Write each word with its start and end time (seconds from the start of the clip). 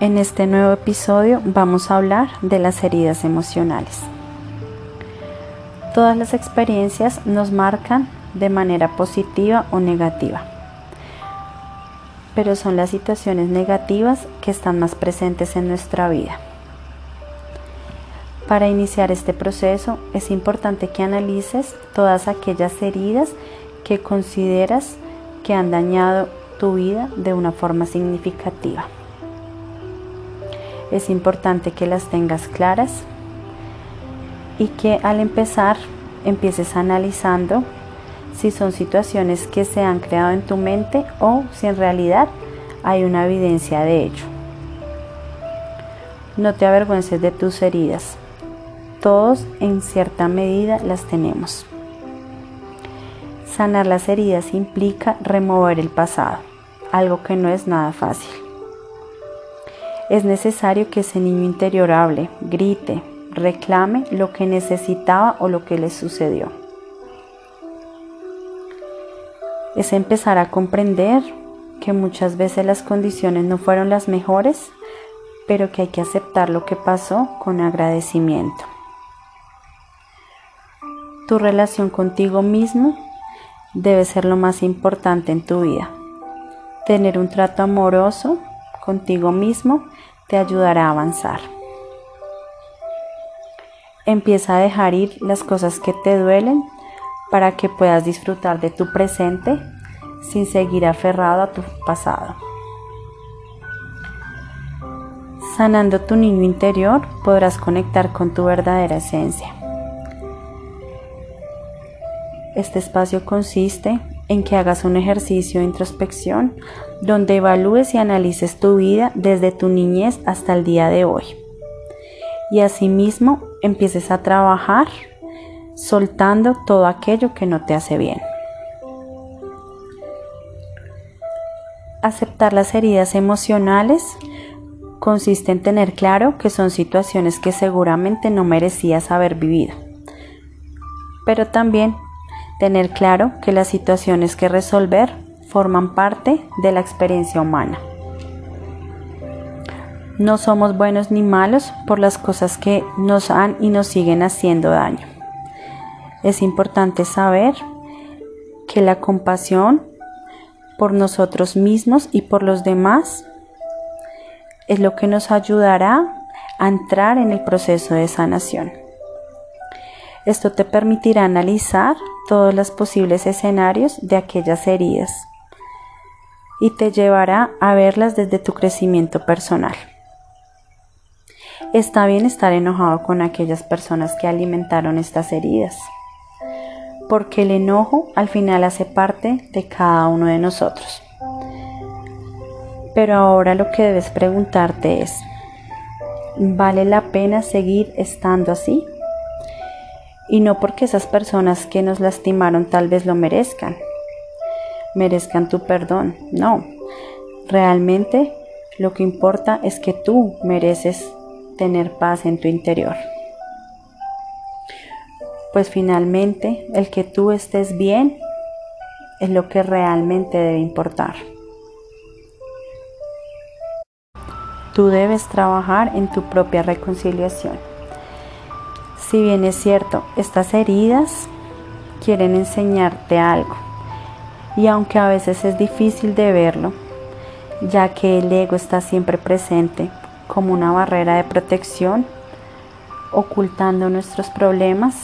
En 0.00 0.16
este 0.16 0.46
nuevo 0.46 0.72
episodio 0.72 1.42
vamos 1.44 1.90
a 1.90 1.98
hablar 1.98 2.30
de 2.40 2.58
las 2.58 2.82
heridas 2.84 3.22
emocionales. 3.22 4.00
Todas 5.92 6.16
las 6.16 6.32
experiencias 6.32 7.26
nos 7.26 7.52
marcan 7.52 8.08
de 8.32 8.48
manera 8.48 8.96
positiva 8.96 9.66
o 9.70 9.78
negativa, 9.78 10.40
pero 12.34 12.56
son 12.56 12.76
las 12.76 12.88
situaciones 12.88 13.50
negativas 13.50 14.26
que 14.40 14.50
están 14.50 14.78
más 14.78 14.94
presentes 14.94 15.54
en 15.56 15.68
nuestra 15.68 16.08
vida. 16.08 16.40
Para 18.48 18.68
iniciar 18.68 19.12
este 19.12 19.34
proceso 19.34 19.98
es 20.14 20.30
importante 20.30 20.88
que 20.88 21.02
analices 21.02 21.74
todas 21.94 22.26
aquellas 22.26 22.80
heridas 22.80 23.32
que 23.84 24.00
consideras 24.00 24.96
que 25.44 25.52
han 25.52 25.70
dañado 25.70 26.30
tu 26.58 26.76
vida 26.76 27.10
de 27.16 27.34
una 27.34 27.52
forma 27.52 27.84
significativa 27.84 28.86
es 30.90 31.10
importante 31.10 31.72
que 31.72 31.86
las 31.86 32.04
tengas 32.04 32.48
claras 32.48 33.02
y 34.58 34.68
que 34.68 35.00
al 35.02 35.20
empezar 35.20 35.76
empieces 36.24 36.76
analizando 36.76 37.62
si 38.36 38.50
son 38.50 38.72
situaciones 38.72 39.46
que 39.46 39.64
se 39.64 39.82
han 39.82 40.00
creado 40.00 40.30
en 40.30 40.42
tu 40.42 40.56
mente 40.56 41.04
o 41.18 41.44
si 41.52 41.66
en 41.66 41.76
realidad 41.76 42.28
hay 42.82 43.04
una 43.04 43.26
evidencia 43.26 43.80
de 43.80 44.04
ello. 44.04 44.24
No 46.36 46.54
te 46.54 46.66
avergüences 46.66 47.20
de 47.20 47.30
tus 47.30 47.60
heridas. 47.62 48.16
Todos 49.00 49.46
en 49.60 49.82
cierta 49.82 50.28
medida 50.28 50.78
las 50.78 51.04
tenemos. 51.04 51.66
Sanar 53.46 53.86
las 53.86 54.08
heridas 54.08 54.54
implica 54.54 55.16
remover 55.22 55.78
el 55.78 55.88
pasado, 55.88 56.38
algo 56.92 57.22
que 57.22 57.36
no 57.36 57.48
es 57.48 57.66
nada 57.66 57.92
fácil 57.92 58.49
es 60.10 60.24
necesario 60.24 60.90
que 60.90 61.00
ese 61.00 61.20
niño 61.20 61.44
interior 61.44 61.92
hable, 61.92 62.28
grite, 62.40 63.00
reclame 63.30 64.04
lo 64.10 64.32
que 64.32 64.44
necesitaba 64.44 65.36
o 65.38 65.48
lo 65.48 65.64
que 65.64 65.78
le 65.78 65.88
sucedió. 65.88 66.50
Es 69.76 69.92
empezar 69.92 70.36
a 70.36 70.50
comprender 70.50 71.22
que 71.80 71.92
muchas 71.92 72.36
veces 72.36 72.66
las 72.66 72.82
condiciones 72.82 73.44
no 73.44 73.56
fueron 73.56 73.88
las 73.88 74.08
mejores, 74.08 74.72
pero 75.46 75.70
que 75.70 75.82
hay 75.82 75.88
que 75.88 76.00
aceptar 76.00 76.50
lo 76.50 76.64
que 76.64 76.74
pasó 76.74 77.28
con 77.38 77.60
agradecimiento. 77.60 78.64
Tu 81.28 81.38
relación 81.38 81.88
contigo 81.88 82.42
mismo 82.42 82.98
debe 83.74 84.04
ser 84.04 84.24
lo 84.24 84.36
más 84.36 84.64
importante 84.64 85.30
en 85.30 85.46
tu 85.46 85.60
vida. 85.60 85.88
Tener 86.84 87.16
un 87.16 87.28
trato 87.28 87.62
amoroso 87.62 88.38
contigo 88.90 89.30
mismo 89.30 89.84
te 90.26 90.36
ayudará 90.36 90.88
a 90.88 90.90
avanzar. 90.90 91.38
Empieza 94.04 94.56
a 94.56 94.60
dejar 94.60 94.94
ir 94.94 95.16
las 95.20 95.44
cosas 95.44 95.78
que 95.78 95.92
te 96.02 96.18
duelen 96.18 96.64
para 97.30 97.52
que 97.52 97.68
puedas 97.68 98.04
disfrutar 98.04 98.58
de 98.58 98.70
tu 98.70 98.92
presente 98.92 99.60
sin 100.32 100.44
seguir 100.44 100.86
aferrado 100.86 101.42
a 101.42 101.52
tu 101.52 101.62
pasado. 101.86 102.34
Sanando 105.56 106.00
tu 106.00 106.16
niño 106.16 106.42
interior 106.42 107.02
podrás 107.22 107.58
conectar 107.58 108.12
con 108.12 108.34
tu 108.34 108.42
verdadera 108.44 108.96
esencia. 108.96 109.54
Este 112.56 112.80
espacio 112.80 113.24
consiste 113.24 114.00
en 114.30 114.44
que 114.44 114.56
hagas 114.56 114.84
un 114.84 114.96
ejercicio 114.96 115.60
de 115.60 115.66
introspección 115.66 116.54
donde 117.02 117.36
evalúes 117.36 117.94
y 117.94 117.98
analices 117.98 118.60
tu 118.60 118.76
vida 118.76 119.10
desde 119.16 119.50
tu 119.50 119.68
niñez 119.68 120.20
hasta 120.24 120.54
el 120.54 120.64
día 120.64 120.88
de 120.88 121.04
hoy. 121.04 121.24
Y 122.52 122.60
asimismo 122.60 123.42
empieces 123.60 124.12
a 124.12 124.22
trabajar 124.22 124.86
soltando 125.74 126.56
todo 126.64 126.86
aquello 126.86 127.34
que 127.34 127.44
no 127.44 127.64
te 127.66 127.74
hace 127.74 127.98
bien. 127.98 128.20
Aceptar 132.00 132.52
las 132.52 132.72
heridas 132.76 133.16
emocionales 133.16 134.16
consiste 135.00 135.50
en 135.50 135.60
tener 135.60 135.94
claro 135.94 136.38
que 136.38 136.50
son 136.50 136.70
situaciones 136.70 137.40
que 137.40 137.50
seguramente 137.50 138.30
no 138.30 138.44
merecías 138.44 139.10
haber 139.10 139.34
vivido, 139.34 139.74
pero 141.26 141.48
también 141.48 141.96
Tener 142.60 142.90
claro 142.90 143.32
que 143.40 143.52
las 143.52 143.68
situaciones 143.68 144.36
que 144.36 144.48
resolver 144.48 145.10
forman 145.48 145.94
parte 145.94 146.46
de 146.62 146.72
la 146.72 146.80
experiencia 146.80 147.40
humana. 147.40 147.78
No 150.18 150.36
somos 150.36 150.76
buenos 150.76 151.10
ni 151.10 151.22
malos 151.22 151.72
por 151.86 151.98
las 151.98 152.18
cosas 152.18 152.58
que 152.58 152.84
nos 152.98 153.30
han 153.30 153.56
y 153.60 153.70
nos 153.70 153.86
siguen 153.86 154.22
haciendo 154.22 154.68
daño. 154.68 155.06
Es 156.22 156.42
importante 156.42 157.06
saber 157.06 157.54
que 158.68 158.82
la 158.82 159.00
compasión 159.00 159.82
por 160.76 160.92
nosotros 160.92 161.56
mismos 161.56 162.10
y 162.12 162.22
por 162.22 162.42
los 162.42 162.62
demás 162.62 163.24
es 164.68 164.80
lo 164.80 164.96
que 164.96 165.06
nos 165.06 165.30
ayudará 165.30 166.26
a 166.58 166.68
entrar 166.68 167.16
en 167.16 167.32
el 167.32 167.42
proceso 167.42 167.94
de 167.94 168.06
sanación. 168.06 168.70
Esto 170.26 170.52
te 170.52 170.66
permitirá 170.66 171.24
analizar 171.24 171.96
todos 172.30 172.54
los 172.54 172.70
posibles 172.70 173.26
escenarios 173.26 173.98
de 174.02 174.14
aquellas 174.14 174.68
heridas 174.68 175.10
y 176.60 176.70
te 176.70 176.92
llevará 176.92 177.50
a 177.60 177.74
verlas 177.74 178.14
desde 178.14 178.38
tu 178.38 178.54
crecimiento 178.54 179.26
personal. 179.26 179.74
Está 181.72 182.06
bien 182.06 182.26
estar 182.26 182.52
enojado 182.52 183.02
con 183.02 183.20
aquellas 183.20 183.64
personas 183.64 184.14
que 184.20 184.28
alimentaron 184.28 184.96
estas 184.96 185.32
heridas, 185.32 185.76
porque 187.08 187.42
el 187.42 187.50
enojo 187.50 188.12
al 188.14 188.28
final 188.28 188.62
hace 188.62 188.84
parte 188.84 189.48
de 189.52 189.66
cada 189.66 190.06
uno 190.06 190.26
de 190.26 190.38
nosotros. 190.38 191.02
Pero 192.94 193.16
ahora 193.16 193.56
lo 193.56 193.72
que 193.72 193.82
debes 193.82 194.08
preguntarte 194.08 195.02
es, 195.02 195.12
¿vale 196.38 196.84
la 196.84 197.10
pena 197.10 197.42
seguir 197.42 197.92
estando 197.96 198.52
así? 198.52 198.86
Y 200.30 200.40
no 200.40 200.60
porque 200.60 200.84
esas 200.84 201.06
personas 201.06 201.66
que 201.66 201.82
nos 201.82 202.00
lastimaron 202.00 202.66
tal 202.66 202.88
vez 202.88 203.04
lo 203.04 203.14
merezcan, 203.14 203.76
merezcan 204.94 205.48
tu 205.48 205.66
perdón, 205.66 206.16
no, 206.32 206.64
realmente 207.48 208.32
lo 208.78 208.94
que 208.94 209.02
importa 209.02 209.60
es 209.62 209.80
que 209.80 209.92
tú 209.92 210.36
mereces 210.44 211.12
tener 211.58 211.92
paz 211.92 212.24
en 212.24 212.38
tu 212.38 212.48
interior. 212.48 212.94
Pues 215.52 215.68
finalmente 215.68 216.66
el 216.74 216.88
que 216.90 217.02
tú 217.04 217.32
estés 217.32 217.76
bien 217.76 218.18
es 219.20 219.28
lo 219.28 219.48
que 219.48 219.62
realmente 219.62 220.38
debe 220.38 220.58
importar. 220.58 221.14
Tú 224.74 224.86
debes 224.86 225.28
trabajar 225.28 225.92
en 225.96 226.10
tu 226.10 226.22
propia 226.22 226.62
reconciliación. 226.62 227.69
Si 229.10 229.20
bien 229.20 229.42
es 229.44 229.56
cierto, 229.56 230.04
estas 230.16 230.54
heridas 230.54 231.26
quieren 232.04 232.36
enseñarte 232.36 233.18
algo. 233.18 233.56
Y 234.56 234.68
aunque 234.68 235.00
a 235.00 235.08
veces 235.08 235.44
es 235.44 235.58
difícil 235.58 236.14
de 236.14 236.30
verlo, 236.30 236.72
ya 237.60 237.88
que 237.88 238.18
el 238.18 238.32
ego 238.32 238.54
está 238.54 238.80
siempre 238.80 239.18
presente 239.18 239.90
como 240.28 240.52
una 240.52 240.70
barrera 240.70 241.16
de 241.16 241.24
protección, 241.24 242.06
ocultando 243.10 243.90
nuestros 243.90 244.28
problemas, 244.28 244.94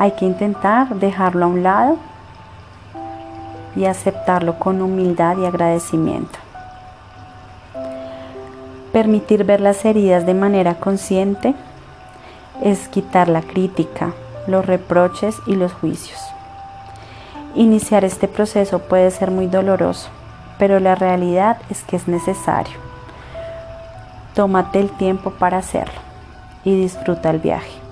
hay 0.00 0.10
que 0.16 0.24
intentar 0.24 0.96
dejarlo 0.96 1.44
a 1.44 1.48
un 1.48 1.62
lado 1.62 1.96
y 3.76 3.84
aceptarlo 3.84 4.58
con 4.58 4.82
humildad 4.82 5.36
y 5.38 5.46
agradecimiento. 5.46 6.40
Permitir 8.92 9.44
ver 9.44 9.60
las 9.60 9.84
heridas 9.84 10.26
de 10.26 10.34
manera 10.34 10.74
consciente 10.74 11.54
es 12.62 12.88
quitar 12.88 13.28
la 13.28 13.42
crítica, 13.42 14.12
los 14.46 14.66
reproches 14.66 15.36
y 15.46 15.56
los 15.56 15.72
juicios. 15.72 16.20
Iniciar 17.54 18.04
este 18.04 18.26
proceso 18.28 18.80
puede 18.80 19.10
ser 19.10 19.30
muy 19.30 19.46
doloroso, 19.46 20.08
pero 20.58 20.80
la 20.80 20.94
realidad 20.94 21.58
es 21.70 21.82
que 21.82 21.96
es 21.96 22.08
necesario. 22.08 22.76
Tómate 24.34 24.80
el 24.80 24.90
tiempo 24.90 25.30
para 25.30 25.58
hacerlo 25.58 26.00
y 26.64 26.76
disfruta 26.76 27.30
el 27.30 27.38
viaje. 27.38 27.83